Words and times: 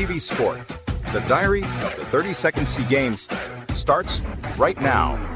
BPTV 0.00 0.22
Sport. 0.22 0.66
The 1.12 1.20
diary 1.28 1.62
of 1.62 1.96
the 1.96 2.04
32nd 2.10 2.66
SEA 2.66 2.84
Games 2.84 3.28
starts 3.78 4.22
right 4.56 4.80
now. 4.80 5.29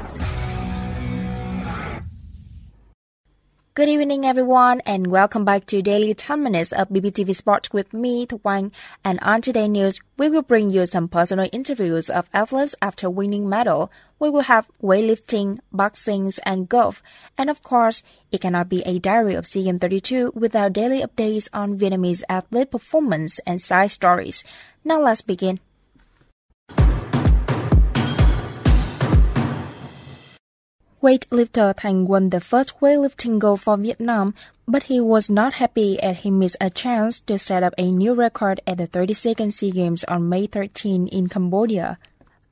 Good 3.77 3.88
evening, 3.88 4.25
everyone, 4.25 4.82
and 4.86 5.09
welcome 5.09 5.45
back 5.45 5.66
to 5.66 5.82
Daily 5.82 6.14
10 6.14 6.40
Minutes 6.40 6.70
of 6.70 6.90
BPTV 6.90 7.34
Sport 7.34 7.72
with 7.72 7.93
me, 7.93 8.25
Wang. 8.45 8.70
And 9.02 9.18
on 9.18 9.40
today's 9.40 9.68
news, 9.68 10.00
we 10.16 10.29
will 10.29 10.43
bring 10.43 10.70
you 10.70 10.86
some 10.86 11.08
personal 11.08 11.48
interviews 11.50 12.08
of 12.08 12.29
athletes 12.32 12.76
after 12.80 13.11
winning 13.11 13.48
medal. 13.48 13.90
We 14.21 14.30
will 14.30 14.43
have 14.43 14.71
weightlifting, 14.80 15.58
boxing, 15.72 16.30
and 16.46 16.68
golf. 16.68 17.02
And 17.36 17.50
of 17.50 17.64
course, 17.64 18.04
it 18.30 18.43
cannot 18.43 18.68
be 18.68 18.82
a 18.82 19.00
diary 19.00 19.35
of 19.35 19.44
CM 19.44 19.80
32 19.80 20.30
without 20.36 20.72
daily 20.72 21.02
updates 21.02 21.49
on 21.52 21.77
Vietnamese 21.77 22.22
athlete 22.29 22.71
performance 22.71 23.41
and 23.44 23.61
side 23.61 23.91
stories. 23.91 24.44
Now 24.85 25.02
let's 25.02 25.22
begin. 25.22 25.58
Weightlifter 31.04 31.75
Thành 31.76 32.06
won 32.06 32.31
the 32.31 32.41
first 32.41 32.81
weightlifting 32.81 33.39
gold 33.39 33.61
for 33.61 33.77
Vietnam, 33.77 34.33
but 34.67 34.84
he 34.84 35.03
was 35.03 35.28
not 35.28 35.61
happy 35.61 36.00
as 36.03 36.20
he 36.20 36.30
missed 36.30 36.56
a 36.62 36.70
chance 36.70 37.20
to 37.20 37.39
set 37.39 37.62
up 37.62 37.75
a 37.77 37.91
new 37.91 38.14
record 38.14 38.62
at 38.67 38.78
the 38.78 38.89
32nd 38.89 39.53
SEA 39.53 39.70
Games 39.70 40.05
on 40.05 40.30
May 40.30 40.47
13 40.47 41.08
in 41.08 41.28
Cambodia. 41.28 41.98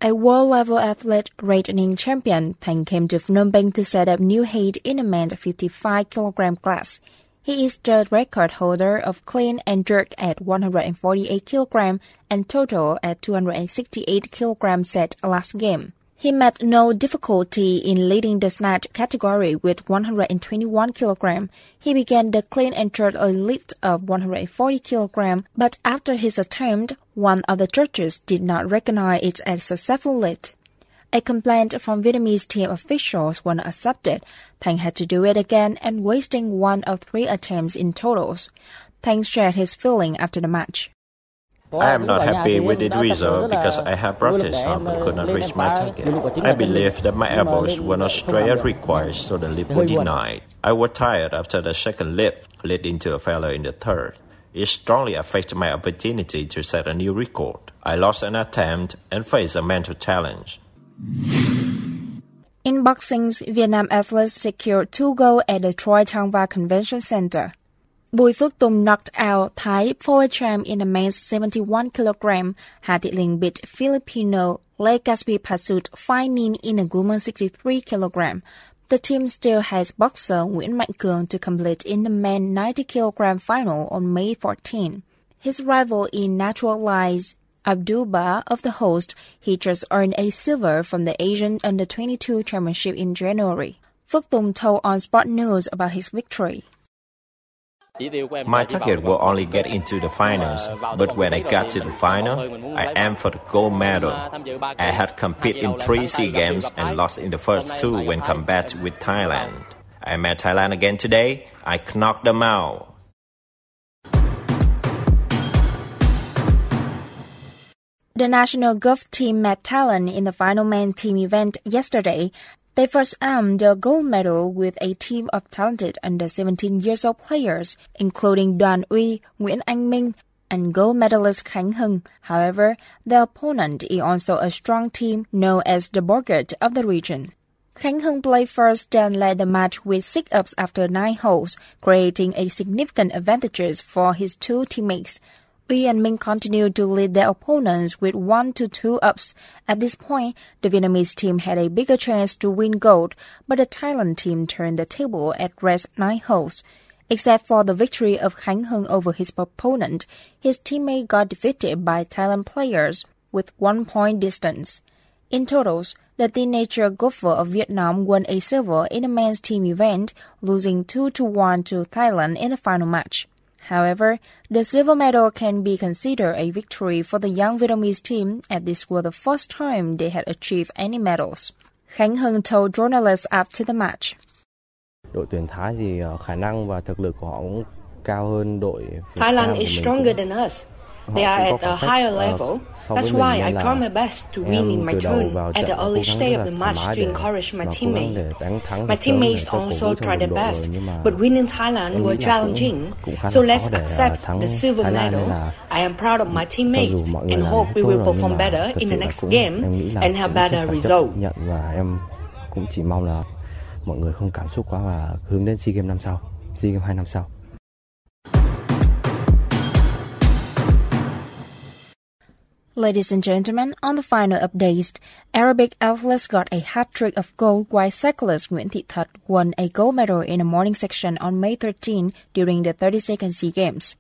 A 0.03 0.15
world-level 0.15 0.79
athlete 0.79 1.31
reigning 1.41 1.97
champion, 1.97 2.57
Thành 2.61 2.85
came 2.85 3.09
to 3.09 3.17
Phnom 3.19 3.55
Penh 3.55 3.73
to 3.73 3.87
set 3.87 4.07
up 4.07 4.21
new 4.21 4.45
height 4.45 4.77
in 4.85 4.99
the 4.99 5.03
men's 5.03 5.33
55 5.33 6.11
kg 6.11 6.61
class. 6.61 7.01
He 7.43 7.65
is 7.65 7.79
the 7.83 8.07
record 8.11 8.51
holder 8.61 8.99
of 8.99 9.25
clean 9.25 9.61
and 9.67 9.87
jerk 9.87 10.13
at 10.19 10.43
148 10.43 11.47
kg 11.47 12.01
and 12.29 12.47
total 12.47 12.99
at 13.03 13.23
268 13.23 14.31
kg 14.31 14.87
set 14.87 15.17
last 15.23 15.57
game. 15.57 15.95
He 16.23 16.31
met 16.31 16.63
no 16.63 16.93
difficulty 16.93 17.79
in 17.79 18.09
leading 18.09 18.39
the 18.39 18.49
snatch 18.49 18.87
category 18.93 19.57
with 19.57 19.89
121 19.89 20.93
kg. 20.93 21.49
He 21.77 21.93
began 21.93 22.31
the 22.31 22.43
clean 22.45 22.73
and 22.75 22.95
jerk 22.95 23.17
a 23.19 23.27
lift 23.27 23.75
of 23.83 24.09
140 24.09 24.79
kg, 24.79 25.45
but 25.57 25.79
after 25.85 26.15
his 26.15 26.39
attempt, 26.39 26.93
one 27.15 27.43
of 27.49 27.59
the 27.59 27.67
judges 27.67 28.21
did 28.21 28.41
not 28.41 28.71
recognize 28.71 29.21
it 29.21 29.41
as 29.45 29.63
a 29.63 29.77
successful 29.77 30.17
lift. 30.17 30.55
A 31.13 31.21
complaint 31.21 31.83
from 31.83 32.05
Vietnamese 32.05 32.47
team 32.47 32.71
officials 32.71 33.45
was 33.45 33.59
accepted. 33.59 34.23
Thành 34.61 34.79
had 34.79 34.95
to 34.95 35.05
do 35.05 35.25
it 35.25 35.37
again 35.37 35.77
and 35.83 36.05
wasting 36.05 36.61
one 36.61 36.85
of 36.85 37.01
three 37.01 37.27
attempts 37.27 37.75
in 37.75 37.93
totals. 37.93 38.49
Thành 39.03 39.25
shared 39.25 39.57
his 39.57 39.75
feeling 39.75 40.17
after 40.19 40.41
the 40.41 40.47
match. 40.47 40.92
I 41.73 41.93
am 41.93 42.07
not 42.07 42.23
happy 42.23 42.61
with 42.61 42.81
the 42.81 42.91
result 42.91 43.51
because 43.51 43.79
I 43.79 43.95
have 43.95 44.19
practiced 44.19 44.63
hard 44.63 44.79
um, 44.79 44.85
but 44.85 45.01
could 45.01 45.17
not 45.17 45.31
reach 45.31 45.55
my 45.55 45.75
target. 45.75 46.07
I 46.45 46.53
believe 46.53 47.03
that 47.03 47.17
my 47.17 47.35
elbows 47.35 47.81
were 47.81 47.97
not 47.97 48.11
straight 48.11 48.51
as 48.51 48.63
required, 48.63 49.15
so 49.15 49.39
the 49.39 49.49
lift 49.49 49.71
was 49.71 49.91
denied. 49.91 50.43
I 50.63 50.73
was 50.73 50.91
tired 50.93 51.33
after 51.33 51.63
the 51.63 51.73
second 51.73 52.17
lift, 52.17 52.49
led 52.63 52.85
into 52.85 53.15
a 53.15 53.19
failure 53.19 53.55
in 53.55 53.63
the 53.63 53.73
third. 53.73 54.19
It 54.53 54.67
strongly 54.67 55.15
affected 55.15 55.57
my 55.57 55.73
opportunity 55.73 56.45
to 56.47 56.63
set 56.63 56.87
a 56.87 56.93
new 56.93 57.15
record. 57.15 57.73
I 57.83 57.97
lost 57.97 58.23
an 58.23 58.37
attempt 58.37 58.97
and 59.11 59.27
faced 59.27 59.57
a 59.57 59.63
mental 59.63 59.95
challenge. 59.95 60.61
In 62.65 62.85
boxing, 62.85 63.33
Vietnam 63.33 63.89
athletes 63.91 64.35
secured 64.35 64.93
two 64.93 65.15
gold 65.15 65.43
at 65.49 65.63
the 65.63 65.73
Chroy 65.73 66.05
Changvar 66.05 66.49
Convention 66.49 67.01
Center. 67.01 67.55
Bùi 68.17 68.33
Phước 68.33 68.59
Tùng 68.59 68.85
knocked 68.85 69.11
out 69.15 69.53
Thai 69.57 69.95
forward 70.01 70.31
champ 70.31 70.67
in 70.67 70.79
the 70.79 70.85
men's 70.85 71.17
71 71.17 71.91
kg. 71.91 72.53
Hà 72.81 72.99
Thị 72.99 73.11
Linh 73.11 73.41
beat 73.41 73.55
Filipino 73.67 74.57
Lê 74.79 74.99
Caspi 74.99 75.39
Pasut 75.39 75.89
5 75.97 76.59
in 76.63 76.77
the 76.77 76.85
women's 76.91 77.25
63 77.25 77.81
kg. 77.81 78.41
The 78.91 78.99
team 78.99 79.29
still 79.29 79.61
has 79.61 79.93
boxer 79.93 80.45
Nguyễn 80.45 80.77
Mạnh 80.77 80.93
Cường 80.99 81.27
to 81.29 81.39
complete 81.39 81.87
in 81.87 82.03
the 82.03 82.11
men 82.11 82.53
90 82.53 82.85
kg 82.85 83.41
final 83.41 83.89
on 83.91 84.13
May 84.13 84.35
14. 84.35 85.03
His 85.39 85.63
rival 85.63 86.07
in 86.13 86.37
naturalized 86.37 87.35
Abdulba 87.65 88.43
of 88.47 88.61
the 88.61 88.73
host, 88.73 89.15
he 89.41 89.57
just 89.57 89.87
earned 89.91 90.15
a 90.19 90.29
silver 90.29 90.83
from 90.83 91.07
the 91.07 91.17
Asian 91.19 91.61
Under-22 91.65 92.45
Championship 92.45 92.95
in 92.95 93.15
January. 93.15 93.79
Phước 94.07 94.29
Tùng 94.31 94.53
told 94.53 94.83
on 94.85 95.01
Sport 95.01 95.29
News 95.29 95.67
about 95.73 95.93
his 95.93 96.09
victory. 96.11 96.65
My 98.47 98.65
target 98.65 99.03
will 99.03 99.19
only 99.21 99.45
get 99.45 99.67
into 99.67 100.01
the 100.01 100.09
finals, 100.09 100.67
but 100.97 101.15
when 101.15 101.35
I 101.35 101.41
got 101.41 101.69
to 101.71 101.81
the 101.81 101.93
final, 101.93 102.41
I 102.75 102.91
aimed 102.97 103.19
for 103.19 103.31
the 103.31 103.41
gold 103.49 103.75
medal. 103.75 104.13
I 104.13 104.91
had 104.91 105.19
competed 105.19 105.63
in 105.63 105.79
three 105.79 106.07
SEA 106.07 106.33
Games 106.33 106.65
and 106.79 106.97
lost 106.97 107.19
in 107.19 107.31
the 107.31 107.37
first 107.37 107.77
two 107.77 108.03
when 108.03 108.23
compared 108.23 108.73
with 108.83 108.95
Thailand. 108.95 109.67
I 110.03 110.17
met 110.17 110.39
Thailand 110.39 110.73
again 110.73 110.97
today. 110.97 111.51
I 111.67 111.81
knocked 111.95 112.25
them 112.25 112.43
out. 112.43 112.95
The 118.15 118.29
national 118.29 118.75
golf 118.77 119.11
team 119.11 119.43
met 119.43 119.63
Thailand 119.65 120.15
in 120.15 120.25
the 120.25 120.33
final 120.33 120.65
men 120.65 120.95
team 120.95 121.19
event 121.19 121.59
yesterday 121.65 122.33
they 122.75 122.87
first 122.87 123.15
earned 123.21 123.61
the 123.61 123.75
gold 123.75 124.07
medal 124.07 124.53
with 124.53 124.79
a 124.81 124.95
team 124.95 125.29
of 125.33 125.51
talented 125.51 125.99
under 126.03 126.29
17 126.29 126.81
years 126.81 127.05
old 127.05 127.19
players, 127.19 127.77
including 127.95 128.59
Đoàn 128.59 128.85
Uy, 128.91 129.21
Nguyễn 129.39 129.61
Anh 129.67 129.91
Minh, 129.91 130.15
and 130.51 130.73
gold 130.73 130.97
medalist 130.97 131.45
Khánh 131.45 131.73
Hưng. 131.75 132.03
However, 132.23 132.77
the 133.07 133.23
opponent 133.23 133.85
is 133.85 134.01
also 134.01 134.37
a 134.37 134.51
strong 134.51 134.91
team 134.91 135.27
known 135.33 135.63
as 135.67 135.89
the 135.89 136.01
Borgert 136.01 136.55
of 136.61 136.75
the 136.75 136.87
region. 136.87 137.33
Khánh 137.75 138.01
Hưng 138.01 138.21
played 138.21 138.51
first 138.51 138.95
and 138.95 139.17
led 139.17 139.39
the 139.39 139.47
match 139.47 139.85
with 139.85 140.05
six 140.05 140.31
ups 140.31 140.55
after 140.59 140.87
nine 140.89 141.15
holes, 141.15 141.57
creating 141.81 142.35
a 142.37 142.49
significant 142.49 143.15
advantages 143.15 143.81
for 143.81 144.13
his 144.13 144.37
two 144.37 144.67
teammates. 144.67 145.19
Uy 145.73 145.89
and 145.89 146.01
Minh 146.01 146.21
continued 146.21 146.77
to 146.77 146.85
lead 146.85 147.15
their 147.15 147.31
opponents 147.31 147.99
with 147.99 148.15
one 148.15 148.53
to 148.53 148.69
two 148.69 149.01
ups. 149.01 149.35
At 149.67 149.81
this 149.81 149.95
point, 149.95 150.37
the 150.61 150.69
Vietnamese 150.69 151.15
team 151.15 151.39
had 151.39 151.57
a 151.57 151.71
bigger 151.71 151.97
chance 151.97 152.37
to 152.37 152.51
win 152.51 152.73
gold, 152.73 153.15
but 153.49 153.57
the 153.57 153.65
Thailand 153.65 154.19
team 154.19 154.47
turned 154.47 154.79
the 154.79 154.85
table 154.85 155.35
at 155.39 155.63
rest 155.63 155.87
nine 155.97 156.19
holes. 156.19 156.63
Except 157.09 157.47
for 157.47 157.65
the 157.65 157.73
victory 157.73 158.21
of 158.21 158.37
Khánh 158.37 158.67
Hưng 158.67 158.87
over 158.89 159.13
his 159.13 159.33
opponent, 159.39 160.05
his 160.39 160.59
teammate 160.59 161.09
got 161.09 161.31
defeated 161.31 161.87
by 161.87 162.05
Thailand 162.05 162.45
players 162.45 163.07
with 163.33 163.51
one 163.57 163.87
point 163.87 164.21
distance. 164.21 164.83
In 165.31 165.47
totals, 165.47 165.95
the 166.19 166.29
teenager 166.29 166.91
golfer 166.91 167.29
of 167.29 167.49
Vietnam 167.49 168.05
won 168.05 168.27
a 168.29 168.41
silver 168.41 168.87
in 168.91 169.05
the 169.05 169.09
men's 169.09 169.41
team 169.41 169.65
event, 169.65 170.13
losing 170.43 170.85
2 170.85 171.09
to 171.13 171.25
1 171.25 171.63
to 171.65 171.87
Thailand 171.87 172.39
in 172.39 172.51
the 172.51 172.59
final 172.59 172.87
match. 172.87 173.27
However, 173.69 174.19
the 174.51 174.65
silver 174.65 174.95
medal 174.95 175.31
can 175.31 175.63
be 175.63 175.77
considered 175.77 176.35
a 176.37 176.51
victory 176.51 177.03
for 177.03 177.19
the 177.21 177.29
young 177.29 177.59
Vietnamese 177.59 178.03
team 178.03 178.43
as 178.51 178.63
this 178.65 178.91
was 178.91 179.05
the 179.05 179.13
first 179.13 179.51
time 179.51 179.97
they 179.97 180.11
had 180.11 180.25
achieved 180.27 180.71
any 180.75 180.99
medals. 180.99 181.53
Khánh 181.97 182.17
Hưng 182.17 182.43
told 182.43 182.73
journalists 182.73 183.27
after 183.31 183.65
the 183.65 183.73
match. 183.73 184.17
Đội 185.13 185.27
tuyển 185.31 185.47
Thái 185.47 185.75
thì 185.79 186.01
khả 186.27 186.35
năng 186.35 186.69
và 186.69 186.81
thực 186.81 187.01
lực 187.01 187.17
của 187.21 187.27
họ 187.27 187.39
cũng 187.41 187.65
cao 188.05 188.27
hơn 188.27 188.61
đội 188.61 188.85
Thailand 189.17 189.59
is 189.59 189.81
stronger 189.81 190.17
than 190.17 190.45
us. 190.47 190.67
They 191.15 191.25
are 191.25 191.41
at 191.41 191.63
a 191.63 191.75
higher 191.75 192.11
level. 192.11 192.61
That's 192.89 193.13
why 193.13 193.43
I 193.43 193.53
try 193.53 193.75
my 193.75 193.89
best 193.89 194.33
to 194.33 194.43
win 194.43 194.71
in 194.71 194.85
my 194.85 194.95
turn 194.95 195.37
at 195.55 195.67
the 195.67 195.77
early 195.81 196.03
stage 196.05 196.39
of 196.39 196.45
the 196.45 196.51
match 196.53 196.79
to 196.95 197.03
encourage 197.03 197.53
my 197.55 197.67
teammates. 197.67 198.35
My 198.87 198.97
teammates 198.97 199.47
also 199.47 199.95
tried 199.95 200.21
their 200.21 200.29
best, 200.29 200.69
but 201.05 201.19
winning 201.19 201.47
Thailand 201.47 202.03
was 202.03 202.19
challenging. 202.19 202.93
So 203.31 203.41
let's 203.41 203.67
accept 203.67 204.27
the 204.41 204.49
silver 204.49 204.85
medal. 204.91 205.27
I 205.71 205.81
am 205.81 205.95
proud 205.95 206.21
of 206.21 206.29
my 206.29 206.45
teammates 206.45 207.11
and 207.11 207.43
hope 207.43 207.75
we 207.75 207.83
will 207.83 208.05
perform 208.05 208.37
better 208.39 208.73
in 208.77 208.89
the 208.89 208.97
next 208.97 209.25
game 209.29 209.65
and 210.01 210.17
have 210.17 210.35
better 210.35 210.67
result. 210.71 211.11
Và 211.37 211.73
em 211.75 211.99
cũng 212.51 212.67
chỉ 212.71 212.83
mong 212.83 213.05
là 213.05 213.23
mọi 213.85 213.99
người 213.99 214.13
không 214.13 214.31
cảm 214.31 214.49
xúc 214.49 214.67
quá 214.71 214.81
và 214.85 215.15
hướng 215.29 215.45
đến 215.45 215.57
SEA 215.57 215.75
Games 215.75 215.89
năm 215.89 215.99
sau, 216.01 216.21
SEA 216.61 216.71
Games 216.71 216.85
2 216.87 216.95
năm 216.95 217.07
sau. 217.07 217.27
Ladies 222.75 223.13
and 223.13 223.23
gentlemen, 223.23 223.75
on 223.83 223.97
the 223.97 224.03
final 224.03 224.41
updates, 224.41 224.95
aerobic 225.35 225.75
athletes 225.79 226.27
got 226.27 226.49
a 226.51 226.61
hat-trick 226.61 227.19
of 227.19 227.37
gold 227.37 227.67
while 227.69 227.91
cyclist 227.91 228.51
Nguyễn 228.51 228.71
Thị 228.71 228.85
Thật 228.89 229.09
won 229.29 229.53
a 229.59 229.69
gold 229.69 229.95
medal 229.95 230.23
in 230.23 230.39
the 230.39 230.45
morning 230.45 230.75
section 230.75 231.19
on 231.19 231.39
May 231.39 231.55
13 231.55 232.15
during 232.33 232.63
the 232.63 232.73
32nd 232.73 233.35
SEA 233.35 233.51
Games. 233.51 233.95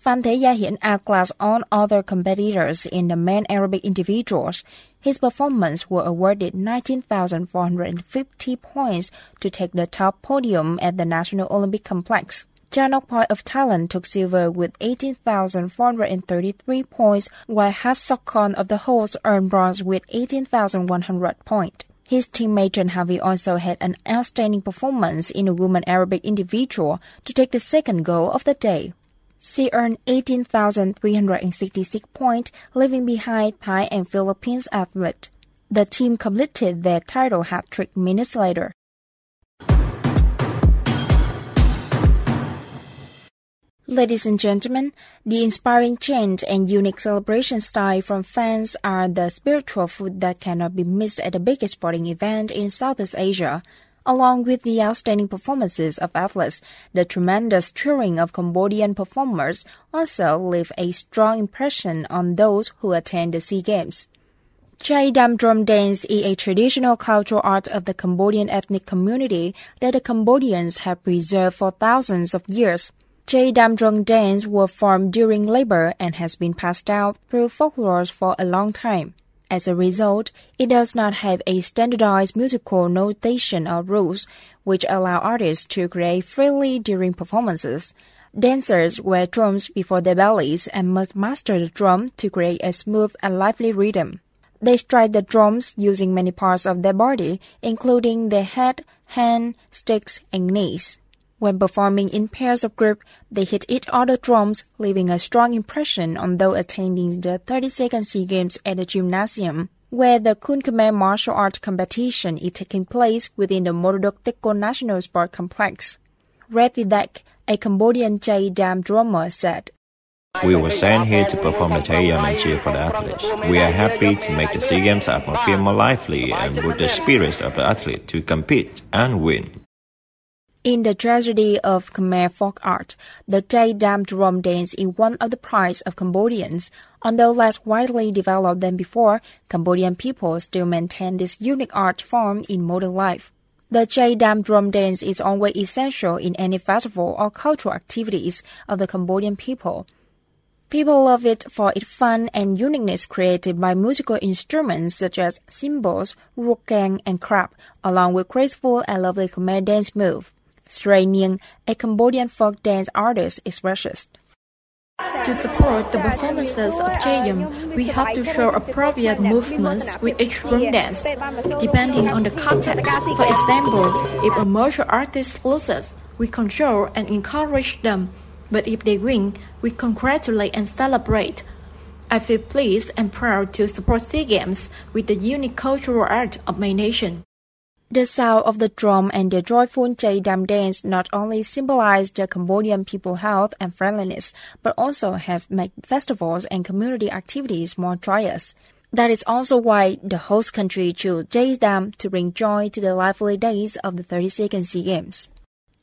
Phan 0.00 0.22
Thế 0.22 0.40
Gia 0.40 0.54
Hiển 0.54 0.78
outclassed 0.80 1.32
all 1.38 1.60
other 1.70 2.02
competitors 2.02 2.86
in 2.86 3.08
the 3.08 3.16
men 3.16 3.44
aerobic 3.50 3.82
individuals. 3.82 4.64
His 4.98 5.18
performance 5.18 5.90
was 5.90 6.06
awarded 6.06 6.54
19,450 6.54 8.56
points 8.56 9.10
to 9.40 9.50
take 9.50 9.72
the 9.72 9.86
top 9.86 10.22
podium 10.22 10.78
at 10.80 10.96
the 10.96 11.04
National 11.04 11.46
Olympic 11.50 11.84
Complex. 11.84 12.46
Chanokpoi 12.78 13.26
of 13.28 13.44
Thailand 13.44 13.90
took 13.90 14.06
silver 14.06 14.48
with 14.52 14.76
18,433 14.80 16.82
points, 16.84 17.28
while 17.48 17.72
Hassokon 17.72 18.54
of 18.54 18.68
the 18.68 18.76
host 18.76 19.16
earned 19.24 19.50
bronze 19.50 19.82
with 19.82 20.04
18,100 20.10 21.44
points. 21.44 21.86
His 22.04 22.28
teammate 22.28 22.74
Trần 22.74 22.90
Havi 22.90 23.18
also 23.20 23.56
had 23.56 23.78
an 23.80 23.96
outstanding 24.08 24.62
performance 24.62 25.28
in 25.28 25.48
a 25.48 25.52
woman 25.52 25.82
aerobic 25.88 26.22
individual 26.22 27.00
to 27.24 27.32
take 27.32 27.50
the 27.50 27.58
second 27.58 28.04
goal 28.04 28.30
of 28.30 28.44
the 28.44 28.54
day. 28.54 28.92
She 29.40 29.70
earned 29.72 29.98
18,366 30.06 32.08
points, 32.14 32.52
leaving 32.74 33.04
behind 33.04 33.60
Thai 33.60 33.88
and 33.90 34.08
Philippines 34.08 34.68
athletes. 34.70 35.30
The 35.68 35.84
team 35.84 36.16
completed 36.16 36.84
their 36.84 37.00
title 37.00 37.42
hat 37.42 37.72
trick 37.72 37.96
minutes 37.96 38.36
later. 38.36 38.72
Ladies 43.90 44.26
and 44.26 44.38
gentlemen, 44.38 44.92
the 45.24 45.42
inspiring 45.42 45.96
chant 45.96 46.42
and 46.46 46.68
unique 46.68 47.00
celebration 47.00 47.58
style 47.62 48.02
from 48.02 48.22
fans 48.22 48.76
are 48.84 49.08
the 49.08 49.30
spiritual 49.30 49.86
food 49.86 50.20
that 50.20 50.40
cannot 50.40 50.76
be 50.76 50.84
missed 50.84 51.20
at 51.20 51.32
the 51.32 51.40
biggest 51.40 51.72
sporting 51.72 52.04
event 52.04 52.50
in 52.50 52.68
Southeast 52.68 53.14
Asia. 53.16 53.62
Along 54.04 54.44
with 54.44 54.60
the 54.60 54.82
outstanding 54.82 55.26
performances 55.26 55.96
of 55.96 56.10
athletes, 56.14 56.60
the 56.92 57.06
tremendous 57.06 57.70
cheering 57.70 58.20
of 58.20 58.34
Cambodian 58.34 58.94
performers 58.94 59.64
also 59.94 60.36
leave 60.36 60.70
a 60.76 60.92
strong 60.92 61.38
impression 61.38 62.06
on 62.10 62.36
those 62.36 62.72
who 62.80 62.92
attend 62.92 63.32
the 63.32 63.40
SEA 63.40 63.62
Games. 63.62 64.06
Chhay-dam 64.80 65.36
drum 65.36 65.64
dance 65.64 66.04
is 66.04 66.26
a 66.26 66.34
traditional 66.34 66.98
cultural 66.98 67.40
art 67.42 67.66
of 67.68 67.86
the 67.86 67.94
Cambodian 67.94 68.50
ethnic 68.50 68.84
community 68.84 69.54
that 69.80 69.94
the 69.94 70.00
Cambodians 70.00 70.78
have 70.84 71.02
preserved 71.02 71.56
for 71.56 71.70
thousands 71.70 72.34
of 72.34 72.46
years. 72.50 72.92
Dam 73.28 73.76
dance 73.76 74.46
were 74.46 74.66
formed 74.66 75.12
during 75.12 75.46
labor 75.46 75.92
and 76.00 76.14
has 76.14 76.34
been 76.34 76.54
passed 76.54 76.86
down 76.86 77.14
through 77.28 77.50
folklore 77.50 78.06
for 78.06 78.34
a 78.38 78.44
long 78.46 78.72
time. 78.72 79.12
As 79.50 79.68
a 79.68 79.74
result, 79.74 80.30
it 80.58 80.70
does 80.70 80.94
not 80.94 81.12
have 81.12 81.42
a 81.46 81.60
standardized 81.60 82.34
musical 82.34 82.88
notation 82.88 83.68
or 83.68 83.82
rules, 83.82 84.26
which 84.64 84.86
allow 84.88 85.18
artists 85.18 85.66
to 85.66 85.90
create 85.90 86.24
freely 86.24 86.78
during 86.78 87.12
performances. 87.12 87.92
Dancers 88.32 88.98
wear 88.98 89.26
drums 89.26 89.68
before 89.68 90.00
their 90.00 90.14
bellies 90.14 90.66
and 90.68 90.88
must 90.88 91.14
master 91.14 91.58
the 91.58 91.68
drum 91.68 92.12
to 92.16 92.30
create 92.30 92.62
a 92.64 92.72
smooth 92.72 93.14
and 93.22 93.38
lively 93.38 93.72
rhythm. 93.72 94.20
They 94.62 94.78
strike 94.78 95.12
the 95.12 95.20
drums 95.20 95.74
using 95.76 96.14
many 96.14 96.30
parts 96.30 96.64
of 96.64 96.80
their 96.80 96.94
body, 96.94 97.42
including 97.60 98.30
their 98.30 98.44
head, 98.44 98.86
hand, 99.08 99.56
sticks, 99.70 100.20
and 100.32 100.46
knees. 100.46 100.96
When 101.38 101.58
performing 101.58 102.08
in 102.08 102.28
pairs 102.28 102.64
of 102.64 102.74
group, 102.74 103.02
they 103.30 103.44
hit 103.44 103.64
each 103.68 103.86
other 103.92 104.16
drums, 104.16 104.64
leaving 104.78 105.08
a 105.08 105.18
strong 105.18 105.54
impression 105.54 106.16
on 106.16 106.36
those 106.36 106.58
attending 106.58 107.20
the 107.20 107.40
32nd 107.46 108.04
SEA 108.04 108.24
Games 108.26 108.58
at 108.66 108.76
the 108.76 108.84
gymnasium, 108.84 109.68
where 109.90 110.18
the 110.18 110.34
Kun 110.34 110.62
Khmer 110.62 110.92
martial 110.92 111.34
art 111.34 111.60
competition 111.60 112.38
is 112.38 112.52
taking 112.52 112.84
place 112.84 113.30
within 113.36 113.64
the 113.64 113.70
Morodok 113.70 114.16
Techo 114.24 114.56
National 114.56 115.00
Sport 115.00 115.30
Complex. 115.30 115.98
Red 116.50 116.76
a 116.76 117.56
Cambodian 117.56 118.18
Chhay-dam 118.18 118.80
drummer, 118.82 119.30
said, 119.30 119.70
we 120.44 120.54
were 120.54 120.70
sent 120.70 121.08
here 121.08 121.24
to 121.24 121.36
perform 121.38 121.72
the 121.72 121.80
Taeyam 121.80 122.22
and 122.22 122.38
cheer 122.38 122.58
for 122.58 122.70
the 122.70 122.78
athletes. 122.78 123.24
We 123.48 123.58
are 123.58 123.72
happy 123.72 124.14
to 124.14 124.32
make 124.32 124.52
the 124.52 124.60
SEA 124.60 124.82
Games 124.82 125.08
atmosphere 125.08 125.56
more 125.56 125.74
lively 125.74 126.32
and 126.32 126.64
with 126.64 126.78
the 126.78 126.88
spirits 126.88 127.40
of 127.40 127.54
the 127.54 127.64
athlete 127.66 128.06
to 128.08 128.22
compete 128.22 128.82
and 128.92 129.20
win. 129.20 129.64
In 130.64 130.82
the 130.82 130.92
tragedy 130.92 131.60
of 131.60 131.92
Khmer 131.92 132.32
folk 132.32 132.58
art, 132.64 132.96
the 133.28 133.40
Chhay-dam 133.40 134.02
drum 134.02 134.40
dance 134.40 134.74
is 134.74 134.88
one 134.98 135.14
of 135.20 135.30
the 135.30 135.36
prides 135.36 135.82
of 135.82 135.94
Cambodians. 135.94 136.72
Although 137.00 137.30
less 137.30 137.64
widely 137.64 138.10
developed 138.10 138.60
than 138.60 138.76
before, 138.76 139.22
Cambodian 139.48 139.94
people 139.94 140.38
still 140.40 140.66
maintain 140.66 141.16
this 141.16 141.40
unique 141.40 141.74
art 141.76 142.02
form 142.02 142.44
in 142.48 142.62
modern 142.62 142.94
life. 142.94 143.30
The 143.70 143.86
Chhay-dam 143.86 144.42
drum 144.42 144.72
dance 144.72 145.00
is 145.00 145.20
always 145.20 145.56
essential 145.56 146.16
in 146.16 146.34
any 146.34 146.58
festival 146.58 147.14
or 147.16 147.30
cultural 147.30 147.74
activities 147.74 148.42
of 148.68 148.80
the 148.80 148.88
Cambodian 148.88 149.36
people. 149.36 149.86
People 150.70 151.04
love 151.04 151.24
it 151.24 151.44
for 151.50 151.72
its 151.76 151.86
fun 151.86 152.30
and 152.34 152.58
uniqueness 152.58 153.06
created 153.06 153.60
by 153.60 153.74
musical 153.74 154.18
instruments 154.20 154.96
such 154.96 155.20
as 155.20 155.40
cymbals, 155.48 156.16
rukeng, 156.36 157.00
and 157.06 157.20
krap, 157.20 157.50
along 157.84 158.12
with 158.12 158.28
graceful 158.28 158.82
and 158.88 159.02
lovely 159.02 159.28
Khmer 159.28 159.64
dance 159.64 159.94
move. 159.94 160.32
Sray 160.68 161.06
Niang, 161.06 161.40
a 161.66 161.74
Cambodian 161.74 162.28
folk 162.28 162.62
dance 162.62 162.88
artist, 162.94 163.40
expresses. 163.44 164.08
To 165.24 165.32
support 165.32 165.92
the 165.92 165.98
performances 165.98 166.74
of 166.74 166.90
Chayam, 167.02 167.74
we 167.76 167.84
have 167.88 168.14
to 168.14 168.24
show 168.24 168.50
appropriate 168.50 169.20
movements 169.20 169.86
with 170.00 170.20
each 170.20 170.42
room 170.42 170.72
dance, 170.72 171.02
depending 171.60 172.08
on 172.08 172.24
the 172.24 172.30
context. 172.32 172.90
For 173.16 173.26
example, 173.26 173.86
if 174.26 174.36
a 174.36 174.44
martial 174.44 174.86
artist 174.88 175.44
loses, 175.44 175.94
we 176.18 176.26
control 176.26 176.88
and 176.94 177.08
encourage 177.08 177.80
them, 177.82 178.10
but 178.50 178.66
if 178.66 178.82
they 178.82 178.98
win, 178.98 179.36
we 179.62 179.70
congratulate 179.70 180.54
and 180.54 180.68
celebrate. 180.68 181.44
I 182.10 182.18
feel 182.18 182.38
pleased 182.38 182.90
and 182.96 183.12
proud 183.12 183.52
to 183.54 183.68
support 183.68 184.02
SEA 184.02 184.24
Games 184.24 184.70
with 184.92 185.06
the 185.06 185.14
unique 185.14 185.56
cultural 185.56 186.06
art 186.08 186.38
of 186.46 186.58
my 186.58 186.72
nation. 186.72 187.22
The 187.90 188.04
sound 188.04 188.44
of 188.44 188.58
the 188.58 188.68
drum 188.68 189.10
and 189.14 189.30
the 189.30 189.40
joyful 189.40 189.94
Chhay-dam 189.94 190.44
dance 190.44 190.84
not 190.84 191.08
only 191.10 191.42
symbolize 191.42 192.10
the 192.10 192.28
Cambodian 192.28 192.84
people 192.84 193.14
health 193.14 193.54
and 193.58 193.74
friendliness, 193.74 194.34
but 194.62 194.74
also 194.76 195.12
have 195.12 195.50
made 195.50 195.72
festivals 195.82 196.44
and 196.46 196.66
community 196.66 197.10
activities 197.10 197.78
more 197.78 197.96
joyous. 197.96 198.54
That 198.92 199.10
is 199.10 199.24
also 199.26 199.56
why 199.56 199.98
the 200.02 200.18
host 200.18 200.52
country 200.52 200.92
chose 200.92 201.24
Chhay-dam 201.30 201.92
to 201.96 202.10
bring 202.10 202.34
joy 202.34 202.68
to 202.70 202.80
the 202.80 202.94
lively 202.94 203.38
days 203.38 203.76
of 203.76 203.96
the 203.96 204.04
32nd 204.04 204.66
SEA 204.66 204.82
Games. 204.82 205.28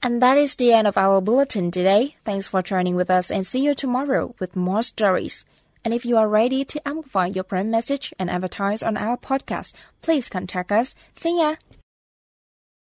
And 0.04 0.22
that 0.22 0.38
is 0.38 0.56
the 0.56 0.74
end 0.74 0.86
of 0.86 0.98
our 0.98 1.22
bulletin 1.22 1.72
today. 1.72 2.18
Thanks 2.24 2.48
for 2.48 2.62
joining 2.62 2.96
with 2.96 3.10
us 3.10 3.32
and 3.32 3.48
see 3.48 3.62
you 3.62 3.74
tomorrow 3.74 4.36
with 4.38 4.56
more 4.56 4.84
stories. 4.84 5.44
And 5.84 5.92
if 5.92 6.06
you 6.06 6.18
are 6.18 6.28
ready 6.28 6.66
to 6.66 6.88
amplify 6.88 7.28
your 7.28 7.44
brand 7.44 7.72
message 7.72 8.14
and 8.20 8.30
advertise 8.30 8.84
on 8.84 8.98
our 8.98 9.18
podcast, 9.18 9.74
please 10.04 10.30
contact 10.30 10.72
us. 10.72 10.94
See 11.16 11.40
ya! 11.40 11.56